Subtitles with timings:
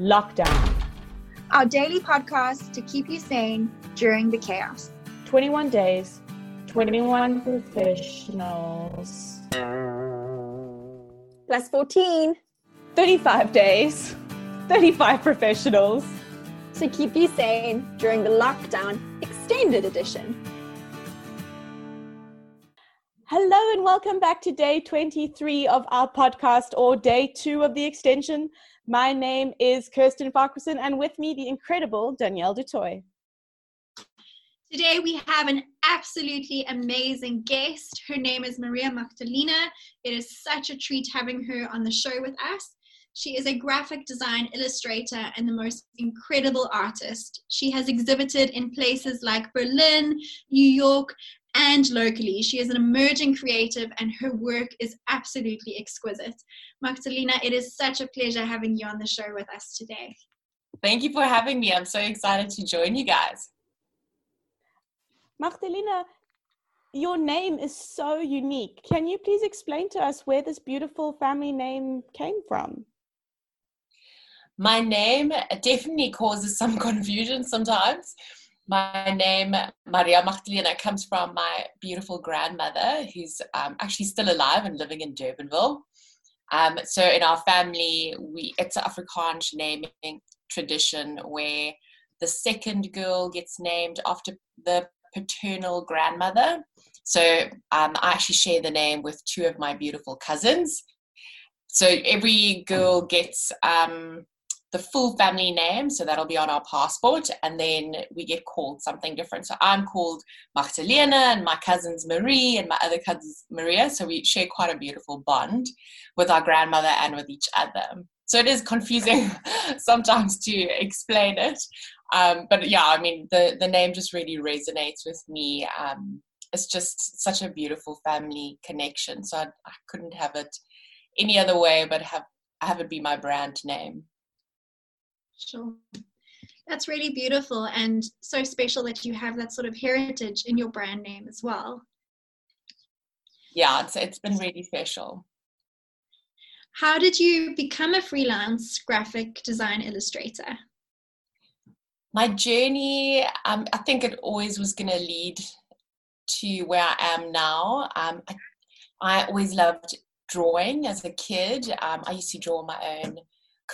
[0.00, 0.74] Lockdown.
[1.50, 4.92] Our daily podcast to keep you sane during the chaos.
[5.26, 6.22] 21 days,
[6.68, 9.40] 21 professionals.
[11.46, 12.34] Plus 14.
[12.96, 14.16] 35 days,
[14.68, 16.06] 35 professionals.
[16.76, 20.34] To keep you sane during the lockdown extended edition.
[23.26, 27.84] Hello and welcome back to day 23 of our podcast or day two of the
[27.84, 28.48] extension.
[28.86, 33.02] My name is Kirsten Farquharson and with me the incredible Danielle du Toit.
[34.72, 38.02] Today we have an absolutely amazing guest.
[38.08, 39.70] Her name is Maria Magdalena.
[40.04, 42.74] It is such a treat having her on the show with us.
[43.14, 47.42] She is a graphic design illustrator and the most incredible artist.
[47.48, 50.18] She has exhibited in places like Berlin,
[50.50, 51.14] New York,
[51.54, 52.42] and locally.
[52.42, 56.40] She is an emerging creative and her work is absolutely exquisite.
[56.80, 60.14] Magdalena, it is such a pleasure having you on the show with us today.
[60.82, 61.72] Thank you for having me.
[61.72, 63.50] I'm so excited to join you guys.
[65.38, 66.04] Magdalena,
[66.92, 68.80] your name is so unique.
[68.88, 72.84] Can you please explain to us where this beautiful family name came from?
[74.58, 75.32] My name
[75.62, 78.14] definitely causes some confusion sometimes.
[78.70, 79.52] My name,
[79.84, 85.12] Maria Magdalena, comes from my beautiful grandmother, who's um, actually still alive and living in
[85.12, 85.80] Durbanville.
[86.52, 91.72] Um, so in our family, we it's an Afrikaans naming tradition where
[92.20, 96.62] the second girl gets named after the paternal grandmother.
[97.02, 97.22] So
[97.72, 100.84] um, I actually share the name with two of my beautiful cousins.
[101.66, 104.26] So every girl gets um,
[104.72, 108.82] the full family name, so that'll be on our passport, and then we get called
[108.82, 109.46] something different.
[109.46, 110.22] So I'm called
[110.54, 113.90] Magdalena, and my cousin's Marie, and my other cousin's Maria.
[113.90, 115.66] So we share quite a beautiful bond
[116.16, 118.04] with our grandmother and with each other.
[118.26, 119.30] So it is confusing
[119.78, 121.58] sometimes to explain it,
[122.12, 125.68] um, but yeah, I mean the the name just really resonates with me.
[125.78, 129.22] Um, it's just such a beautiful family connection.
[129.22, 130.56] So I, I couldn't have it
[131.18, 132.24] any other way but have
[132.62, 134.04] have it be my brand name.
[135.40, 135.74] Sure.
[136.68, 140.68] That's really beautiful and so special that you have that sort of heritage in your
[140.68, 141.82] brand name as well.
[143.52, 145.26] Yeah, it's it's been really special.
[146.72, 150.56] How did you become a freelance graphic design illustrator?
[152.12, 155.38] My journey, um, I think it always was going to lead
[156.38, 157.88] to where I am now.
[157.96, 158.34] Um, I,
[159.00, 159.96] I, always loved
[160.28, 161.70] drawing as a kid.
[161.82, 163.18] Um, I used to draw my own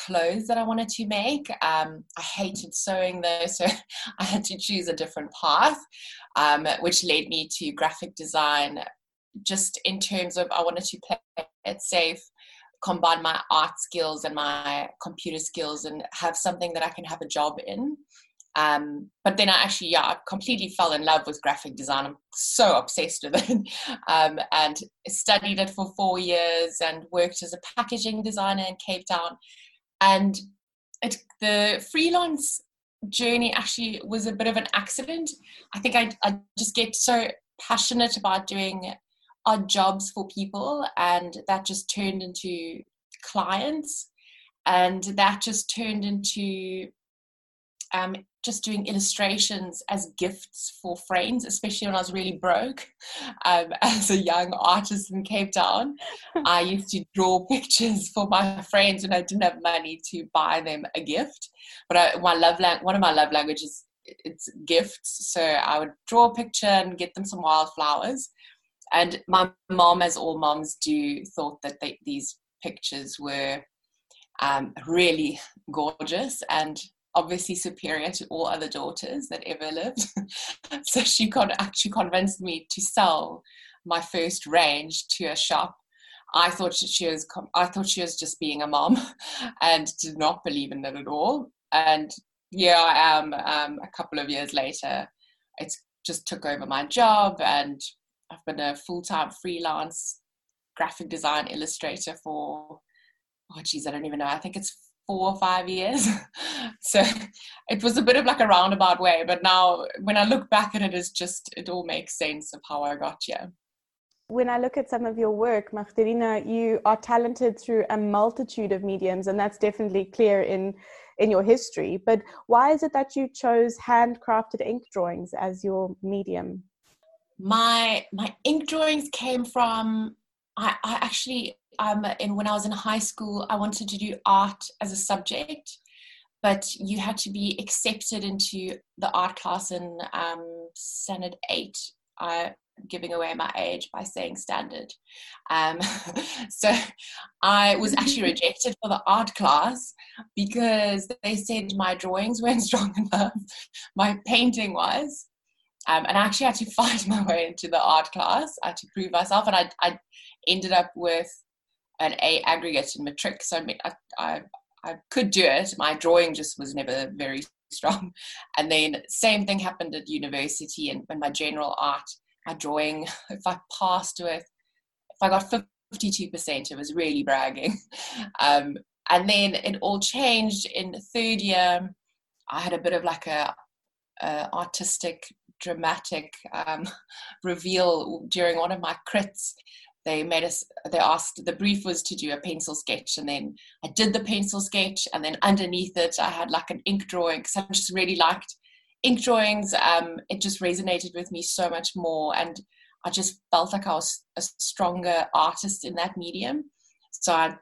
[0.05, 1.49] clothes that I wanted to make.
[1.63, 3.67] Um, I hated sewing though, so
[4.19, 5.79] I had to choose a different path,
[6.37, 8.81] um, which led me to graphic design.
[9.43, 11.19] Just in terms of, I wanted to play
[11.65, 12.21] it safe,
[12.83, 17.21] combine my art skills and my computer skills, and have something that I can have
[17.21, 17.97] a job in.
[18.57, 22.07] Um, but then I actually, yeah, I completely fell in love with graphic design.
[22.07, 23.69] I'm so obsessed with it,
[24.09, 29.05] um, and studied it for four years and worked as a packaging designer in Cape
[29.07, 29.37] Town
[30.01, 30.39] and
[31.03, 32.61] it, the freelance
[33.09, 35.31] journey actually was a bit of an accident.
[35.75, 37.29] I think I, I just get so
[37.61, 38.95] passionate about doing
[39.45, 42.83] odd jobs for people, and that just turned into
[43.23, 44.11] clients,
[44.67, 46.89] and that just turned into
[47.95, 52.89] um, just doing illustrations as gifts for friends, especially when I was really broke.
[53.45, 55.97] Um, as a young artist in Cape Town,
[56.47, 60.63] I used to draw pictures for my friends when I didn't have money to buy
[60.63, 61.51] them a gift.
[61.89, 63.85] But I, my love lang- one of my love languages
[64.25, 65.33] it's gifts.
[65.33, 68.31] So I would draw a picture and get them some wildflowers.
[68.93, 73.63] And my mom, as all moms do, thought that they, these pictures were
[74.41, 75.41] um, really
[75.73, 76.81] gorgeous and
[77.17, 80.07] obviously superior to all other daughters that ever lived.
[80.85, 83.43] so she con- actually convinced me to sell
[83.85, 85.75] my first range to a shop.
[86.35, 88.99] I thought she was I thought she was just being a mom,
[89.63, 91.51] and did not believe in it at all.
[91.73, 92.11] And
[92.51, 95.09] here I am, um, a couple of years later.
[95.59, 97.81] It's just took over my job, and
[98.31, 100.21] I've been a full time freelance
[100.77, 102.81] graphic design illustrator for
[103.53, 104.27] oh geez, I don't even know.
[104.27, 106.09] I think it's four or five years.
[106.81, 107.03] so
[107.69, 110.75] it was a bit of like a roundabout way, but now when I look back
[110.75, 113.53] at it, it's just, it all makes sense of how I got here.
[114.29, 118.73] When I look at some of your work, Magdalena, you are talented through a multitude
[118.73, 120.75] of mediums, and that's definitely clear in
[121.19, 121.97] in your history.
[122.05, 126.65] But why is it that you chose handcrafted ink drawings as your medium?
[127.39, 130.17] My my ink drawings came from
[130.57, 134.17] I, I actually um, in when I was in high school, I wanted to do
[134.25, 135.79] art as a subject.
[136.43, 141.77] but you had to be accepted into the art class in um, standard eight.
[142.19, 142.55] I
[142.89, 144.93] giving away my age by saying standard.
[145.51, 145.81] Um,
[146.51, 146.73] so
[147.43, 149.95] I was actually rejected for the art class
[150.35, 153.33] because they said my drawings weren't strong enough,
[153.97, 155.27] my painting was.
[155.89, 158.57] Um, and I actually had to fight my way into the art class.
[158.65, 159.99] I had to prove myself, and I, I
[160.47, 161.31] ended up with
[162.01, 163.43] an A aggregate in matric.
[163.43, 164.43] So I, I,
[164.85, 165.75] I could do it.
[165.79, 168.13] My drawing just was never very strong.
[168.59, 172.09] And then same thing happened at university, and when my general art
[172.47, 175.51] my drawing, if I passed with, if I got
[175.95, 177.79] 52%, it was really bragging.
[178.41, 178.77] Um,
[179.11, 181.91] and then it all changed in third year.
[182.51, 183.55] I had a bit of like a,
[184.21, 185.23] a artistic,
[185.61, 186.89] dramatic um,
[187.45, 189.53] reveal during one of my crits.
[190.07, 190.65] They made us.
[190.91, 191.45] They asked.
[191.45, 195.07] The brief was to do a pencil sketch, and then I did the pencil sketch,
[195.13, 198.57] and then underneath it, I had like an ink drawing because I just really liked
[199.07, 202.37] ink drawings, um, it just resonated with me so much more.
[202.37, 202.61] And
[203.05, 206.71] I just felt like I was a stronger artist in that medium.
[207.13, 207.57] So I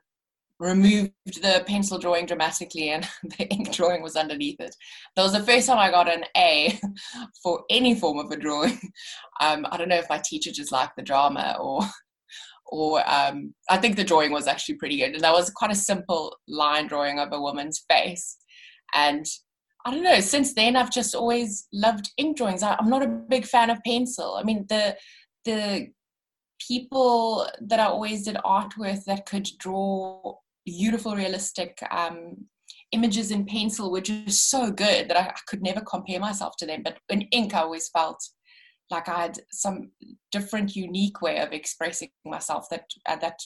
[0.58, 3.06] removed the pencil drawing dramatically and
[3.38, 4.74] the ink drawing was underneath it.
[5.16, 6.80] That was the first time I got an A
[7.42, 8.80] for any form of a drawing.
[9.40, 11.80] Um, I don't know if my teacher just liked the drama or
[12.66, 15.14] or um, I think the drawing was actually pretty good.
[15.14, 18.36] And that was quite a simple line drawing of a woman's face.
[18.94, 19.26] And
[19.84, 20.20] I don't know.
[20.20, 22.62] Since then, I've just always loved ink drawings.
[22.62, 24.36] I, am not a big fan of pencil.
[24.38, 24.96] I mean, the
[25.44, 25.88] the
[26.66, 32.46] people that I always did art with that could draw beautiful, realistic um,
[32.92, 36.66] images in pencil were just so good that I, I could never compare myself to
[36.66, 36.82] them.
[36.82, 38.26] But in ink, I always felt
[38.90, 39.90] like I had some
[40.30, 43.40] different, unique way of expressing myself that uh, that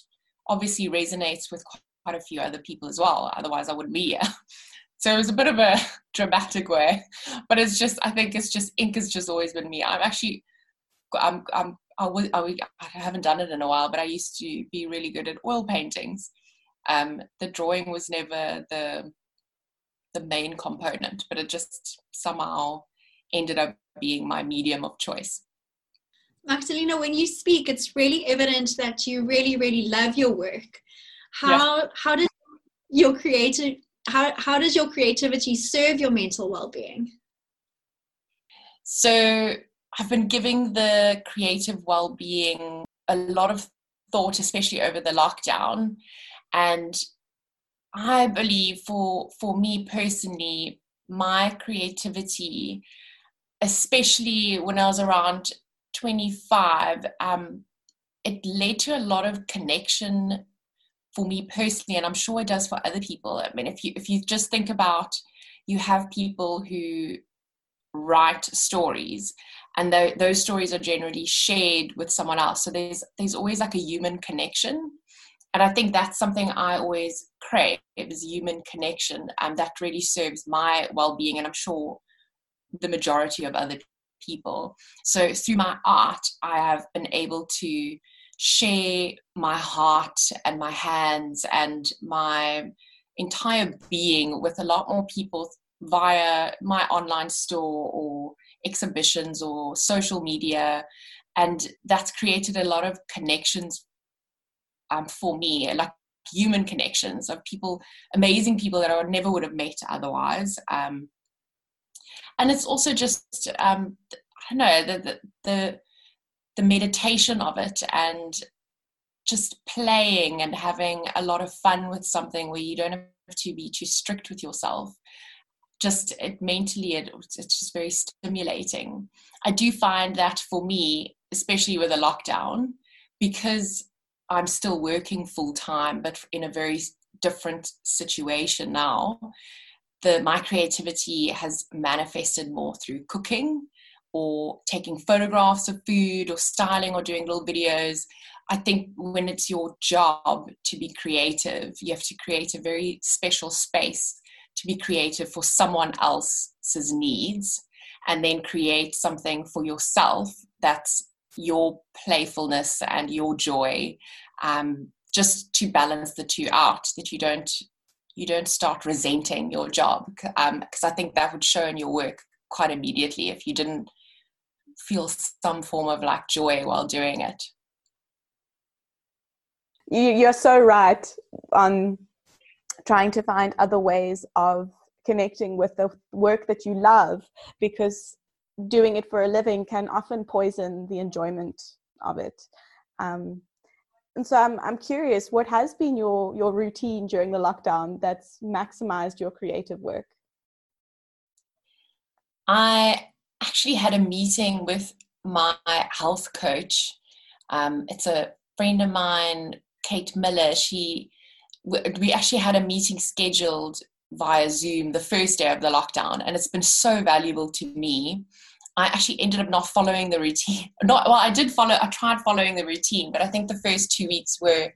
[0.48, 1.64] obviously resonates with
[2.04, 3.32] quite a few other people as well.
[3.36, 4.20] Otherwise, I wouldn't be here.
[5.00, 5.76] So it was a bit of a
[6.12, 7.04] dramatic way,
[7.48, 9.84] but it's just I think it's just ink has just always been me.
[9.84, 10.42] I'm actually
[11.14, 14.64] I'm I'm I, was, I, haven't done it in a while, but I used to
[14.70, 16.30] be really good at oil paintings.
[16.88, 19.12] Um, the drawing was never the
[20.14, 22.82] the main component, but it just somehow
[23.32, 25.42] ended up being my medium of choice.
[26.46, 30.80] Magdalena, when you speak, it's really evident that you really, really love your work.
[31.32, 31.86] How yeah.
[31.94, 32.28] how does
[32.88, 33.76] your creative
[34.08, 37.10] how, how does your creativity serve your mental well-being
[38.82, 39.54] so
[39.98, 43.68] i've been giving the creative well-being a lot of
[44.10, 45.96] thought especially over the lockdown
[46.52, 47.02] and
[47.94, 52.82] i believe for for me personally my creativity
[53.60, 55.52] especially when i was around
[55.94, 57.64] 25 um,
[58.24, 60.44] it led to a lot of connection
[61.14, 63.38] for me personally, and I'm sure it does for other people.
[63.38, 65.10] I mean, if you if you just think about,
[65.66, 67.16] you have people who
[67.94, 69.34] write stories,
[69.76, 72.64] and th- those stories are generally shared with someone else.
[72.64, 74.92] So there's there's always like a human connection,
[75.54, 80.44] and I think that's something I always crave is human connection, and that really serves
[80.46, 81.98] my well-being, and I'm sure
[82.80, 83.78] the majority of other
[84.24, 84.76] people.
[85.04, 87.98] So through my art, I have been able to
[88.38, 92.70] share my heart and my hands and my
[93.16, 95.50] entire being with a lot more people
[95.82, 98.32] via my online store or
[98.64, 100.84] exhibitions or social media
[101.36, 103.86] and that's created a lot of connections
[104.90, 105.90] um, for me like
[106.32, 107.80] human connections of people
[108.14, 111.08] amazing people that i would never would have met otherwise um,
[112.38, 115.80] and it's also just um, i don't know the, the, the
[116.56, 118.40] the meditation of it and
[119.26, 123.54] just playing and having a lot of fun with something where you don't have to
[123.54, 124.92] be too strict with yourself.
[125.80, 129.08] Just it mentally it, it's just very stimulating.
[129.44, 132.68] I do find that for me especially with a lockdown
[133.20, 133.88] because
[134.30, 136.80] i'm still working full time but in a very
[137.20, 139.18] different situation now
[140.02, 143.66] the my creativity has manifested more through cooking
[144.12, 148.04] or taking photographs of food or styling or doing little videos.
[148.50, 153.00] I think when it's your job to be creative, you have to create a very
[153.02, 154.20] special space
[154.56, 157.62] to be creative for someone else's needs
[158.06, 163.96] and then create something for yourself that's your playfulness and your joy
[164.42, 167.50] um, just to balance the two out that you don't
[168.18, 171.92] you don't start resenting your job because um, i think that would show in your
[171.92, 173.88] work quite immediately if you didn't
[174.78, 177.42] feel some form of like joy while doing it.
[179.90, 181.06] You, you're so right
[181.52, 181.98] on
[182.86, 184.70] trying to find other ways of
[185.04, 187.22] connecting with the work that you love
[187.60, 188.16] because
[188.68, 191.60] doing it for a living can often poison the enjoyment
[192.02, 192.40] of it.
[192.98, 193.40] Um,
[194.18, 198.40] and so I'm, I'm curious, what has been your, your routine during the lockdown that's
[198.42, 200.06] maximized your creative work?
[202.48, 203.10] I
[203.40, 204.92] actually had a meeting with
[205.24, 205.54] my
[205.92, 206.98] health coach.
[207.50, 210.52] Um, it's a friend of mine, Kate Miller.
[210.56, 211.12] She,
[211.62, 213.78] we actually had a meeting scheduled
[214.10, 218.24] via Zoom the first day of the lockdown, and it's been so valuable to me.
[218.78, 220.70] I actually ended up not following the routine.
[220.84, 221.76] Not well, I did follow.
[221.82, 224.72] I tried following the routine, but I think the first two weeks were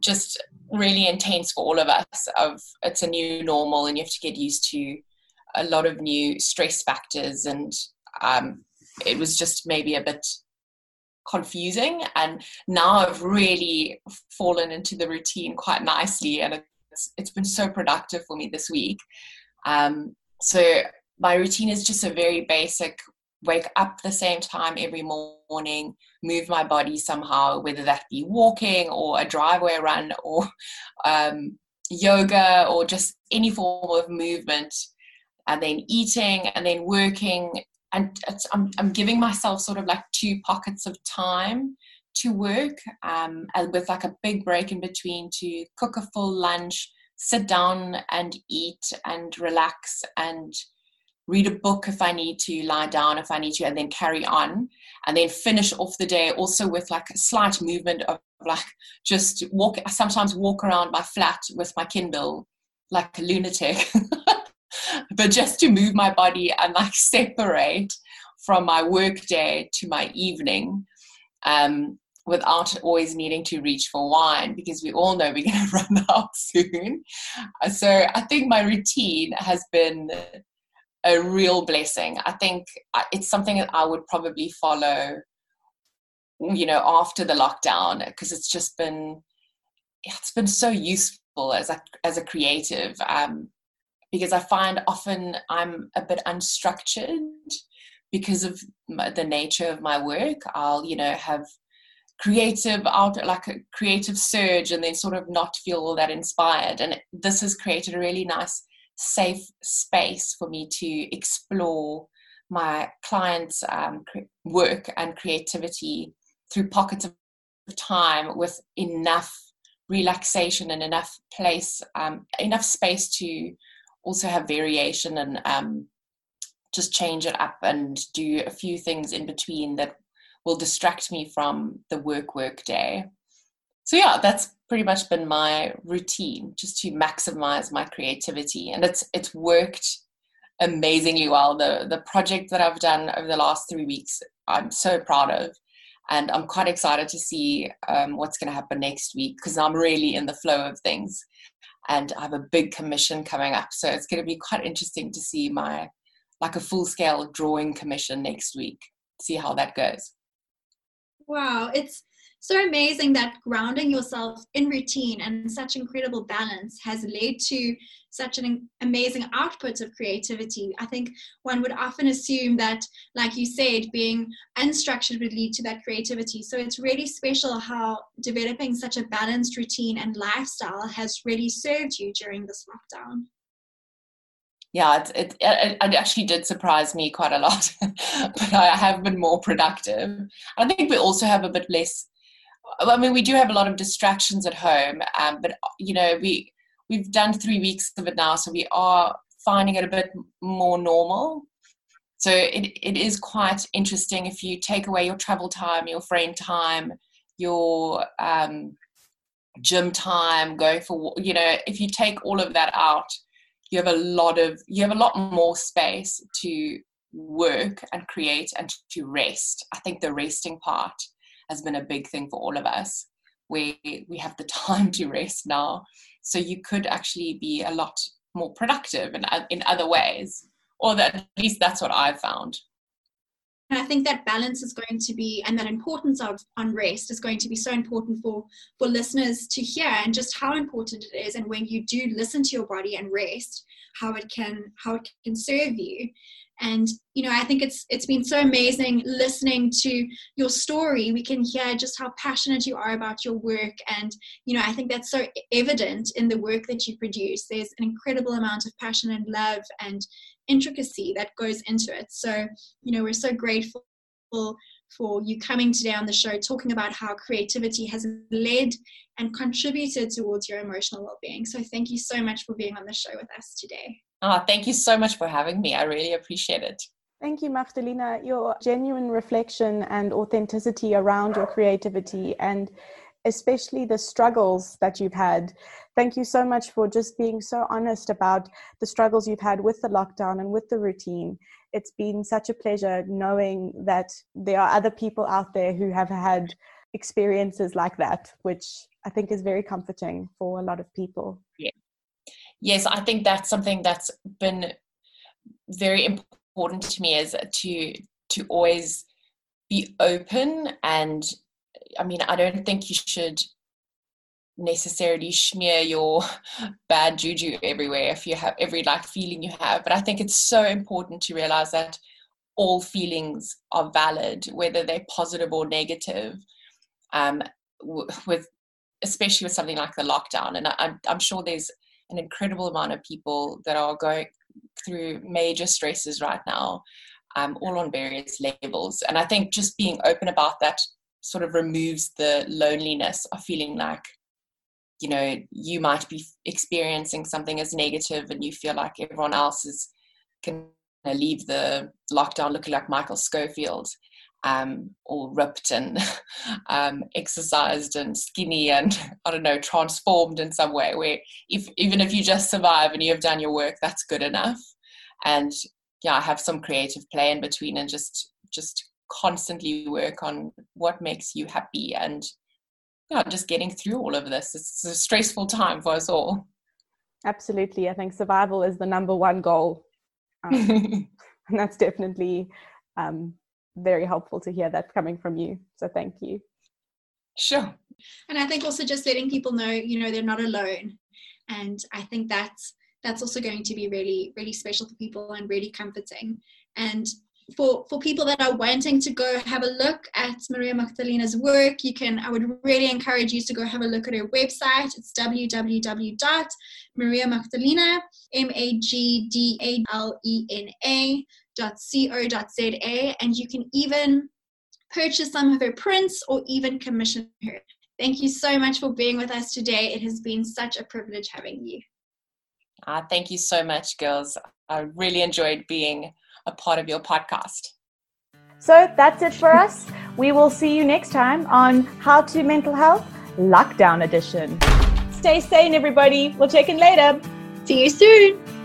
[0.00, 0.42] just
[0.72, 2.26] really intense for all of us.
[2.38, 4.96] Of it's a new normal, and you have to get used to
[5.56, 7.70] a lot of new stress factors, and
[8.22, 8.64] um,
[9.04, 10.26] it was just maybe a bit
[11.30, 12.00] confusing.
[12.16, 14.00] And now I've really
[14.38, 18.70] fallen into the routine quite nicely, and it's it's been so productive for me this
[18.70, 19.00] week.
[19.66, 20.80] Um, so
[21.20, 22.98] my routine is just a very basic
[23.44, 28.88] wake up the same time every morning, move my body somehow, whether that be walking
[28.88, 30.48] or a driveway run or
[31.04, 31.58] um,
[31.90, 34.74] yoga or just any form of movement,
[35.46, 37.52] and then eating and then working.
[37.92, 38.18] And
[38.52, 41.76] I'm, I'm giving myself sort of like two pockets of time
[42.16, 46.90] to work um, with like a big break in between to cook a full lunch,
[47.16, 50.52] sit down and eat and relax and
[51.28, 53.88] read a book if I need to, lie down if I need to, and then
[53.88, 54.68] carry on,
[55.06, 58.64] and then finish off the day also with like a slight movement of like
[59.04, 59.78] just walk.
[59.86, 62.48] I sometimes walk around my flat with my Kindle
[62.90, 63.90] like a lunatic,
[65.16, 67.92] but just to move my body and like separate
[68.44, 70.86] from my work day to my evening.
[71.44, 75.70] Um, without always needing to reach for wine because we all know we're going to
[75.72, 77.02] run out soon.
[77.72, 80.10] So I think my routine has been
[81.04, 82.18] a real blessing.
[82.24, 82.66] I think
[83.12, 85.16] it's something that I would probably follow,
[86.40, 89.22] you know, after the lockdown because it's just been
[90.04, 92.96] it's been so useful as a as a creative.
[93.06, 93.48] Um,
[94.10, 97.28] because I find often I'm a bit unstructured
[98.10, 100.38] because of the nature of my work.
[100.54, 101.44] I'll you know have
[102.20, 106.80] creative out like a creative surge and then sort of not feel all that inspired
[106.80, 108.64] and this has created a really nice
[108.98, 112.06] safe space for me to explore
[112.50, 114.04] my clients' um,
[114.44, 116.12] work and creativity
[116.52, 117.14] through pockets of
[117.76, 119.34] time with enough
[119.88, 123.52] relaxation and enough place, um, enough space to
[124.04, 125.86] also have variation and um,
[126.74, 129.96] just change it up and do a few things in between that
[130.44, 133.04] will distract me from the work work day.
[133.88, 138.70] So yeah, that's pretty much been my routine just to maximize my creativity.
[138.70, 139.88] And it's it's worked
[140.60, 141.56] amazingly well.
[141.56, 145.56] The the project that i've done over the last three weeks i'm so proud of.
[146.10, 149.72] And i'm quite excited to see um, what's going to happen next week because i'm
[149.72, 151.18] really in the flow of things.
[151.88, 153.68] And i have a big commission coming up.
[153.72, 155.88] So it's going to be quite interesting to see my
[156.42, 158.80] like a full scale drawing commission next week
[159.22, 160.12] see how that goes.
[161.26, 162.02] Wow it's
[162.40, 167.74] so amazing that grounding yourself in routine and such incredible balance has led to
[168.10, 170.72] such an amazing output of creativity.
[170.78, 171.10] I think
[171.42, 176.42] one would often assume that, like you said, being unstructured would lead to that creativity.
[176.42, 181.98] So it's really special how developing such a balanced routine and lifestyle has really served
[181.98, 183.24] you during this lockdown
[184.74, 189.18] yeah, it, it, it, actually did surprise me quite a lot, but I have been
[189.18, 190.28] more productive.
[190.58, 192.06] I think we also have a bit less
[192.80, 196.18] I mean, we do have a lot of distractions at home, um, but you know,
[196.20, 196.52] we
[196.88, 200.10] we've done three weeks of it now, so we are finding it a bit
[200.40, 201.42] more normal.
[202.18, 206.34] So it, it is quite interesting if you take away your travel time, your frame
[206.34, 206.92] time,
[207.36, 208.76] your um,
[209.60, 213.08] gym time, going for you know, if you take all of that out,
[213.70, 216.78] you have a lot of you have a lot more space to
[217.12, 219.64] work and create and to rest.
[219.72, 220.94] I think the resting part
[221.48, 223.06] has been a big thing for all of us.
[223.48, 225.84] Where we have the time to rest now.
[226.22, 227.98] So you could actually be a lot
[228.34, 230.46] more productive in, in other ways
[230.80, 232.58] or that, at least that's what i've found
[233.70, 237.20] I think that balance is going to be, and that importance of on rest is
[237.20, 238.44] going to be so important for
[238.78, 241.34] for listeners to hear, and just how important it is.
[241.34, 243.64] And when you do listen to your body and rest,
[244.00, 246.08] how it can how it can serve you.
[246.60, 250.06] and you know i think it's it's been so amazing listening to
[250.36, 254.10] your story we can hear just how passionate you are about your work and
[254.44, 257.84] you know i think that's so evident in the work that you produce there's an
[257.84, 260.06] incredible amount of passion and love and
[260.48, 262.46] intricacy that goes into it so
[262.82, 263.84] you know we're so grateful
[264.96, 268.70] for you coming today on the show talking about how creativity has led
[269.18, 272.92] and contributed towards your emotional well-being so thank you so much for being on the
[272.92, 275.74] show with us today Oh, thank you so much for having me.
[275.74, 276.82] I really appreciate it.
[277.20, 278.20] Thank you, Magdalena.
[278.24, 282.70] Your genuine reflection and authenticity around your creativity and
[283.24, 285.52] especially the struggles that you've had.
[285.96, 288.48] Thank you so much for just being so honest about
[288.80, 291.38] the struggles you've had with the lockdown and with the routine.
[291.72, 296.08] It's been such a pleasure knowing that there are other people out there who have
[296.08, 296.54] had
[296.94, 298.64] experiences like that, which
[299.04, 301.40] I think is very comforting for a lot of people.
[301.58, 301.70] Yeah
[302.60, 304.10] yes, I think that's something that's
[304.40, 304.72] been
[305.68, 307.94] very important to me is to
[308.30, 309.04] to always
[309.70, 311.22] be open and
[311.98, 313.40] I mean I don't think you should
[314.56, 316.22] necessarily smear your
[316.88, 320.36] bad juju everywhere if you have every like feeling you have but I think it's
[320.36, 321.98] so important to realize that
[322.56, 326.34] all feelings are valid whether they're positive or negative
[327.12, 327.40] um,
[328.26, 328.48] with
[329.04, 331.70] especially with something like the lockdown and I, I'm sure there's
[332.10, 334.26] an incredible amount of people that are going
[334.84, 336.82] through major stresses right now,
[337.36, 339.02] um, all on various levels.
[339.08, 340.80] And I think just being open about that
[341.30, 344.04] sort of removes the loneliness of feeling like,
[345.00, 349.64] you know, you might be experiencing something as negative and you feel like everyone else
[349.64, 349.88] is
[350.42, 350.66] can
[351.04, 353.88] leave the lockdown looking like Michael Scofield
[354.44, 355.98] um, all ripped and
[356.68, 360.94] um, exercised and skinny and I don't know transformed in some way.
[360.94, 361.18] Where
[361.48, 364.58] if even if you just survive and you have done your work, that's good enough.
[365.24, 365.52] And
[366.02, 371.34] yeah, have some creative play in between and just just constantly work on what makes
[371.34, 372.24] you happy and
[373.10, 374.54] yeah, just getting through all of this.
[374.54, 376.46] It's a stressful time for us all.
[377.24, 379.84] Absolutely, I think survival is the number one goal,
[380.44, 380.52] um,
[381.48, 382.48] and that's definitely
[382.96, 383.34] um,
[383.76, 385.58] very helpful to hear that coming from you.
[385.76, 386.40] So thank you.
[387.38, 387.74] Sure.
[388.28, 390.98] And I think also just letting people know, you know, they're not alone.
[391.48, 395.48] And I think that's that's also going to be really, really special for people and
[395.48, 396.38] really comforting.
[396.76, 397.06] And
[397.56, 401.82] for for people that are wanting to go have a look at Maria Magdalena's work,
[401.82, 402.18] you can.
[402.18, 404.96] I would really encourage you to go have a look at her website.
[404.96, 408.00] It's www.mariamagdalena
[408.34, 411.24] m a g d a l e n a
[411.58, 414.28] co.za and you can even
[414.90, 417.60] purchase some of her prints or even commission her.
[417.98, 419.92] Thank you so much for being with us today.
[419.92, 421.80] It has been such a privilege having you.
[422.86, 424.38] Uh, thank you so much, girls.
[424.68, 426.12] I really enjoyed being
[426.48, 427.68] a part of your podcast.
[428.58, 429.86] So that's it for us.
[430.16, 433.06] We will see you next time on How to Mental Health
[433.38, 434.58] Lockdown Edition.
[435.12, 436.34] Stay sane, everybody.
[436.36, 437.20] We'll check in later.
[437.64, 438.57] See you soon.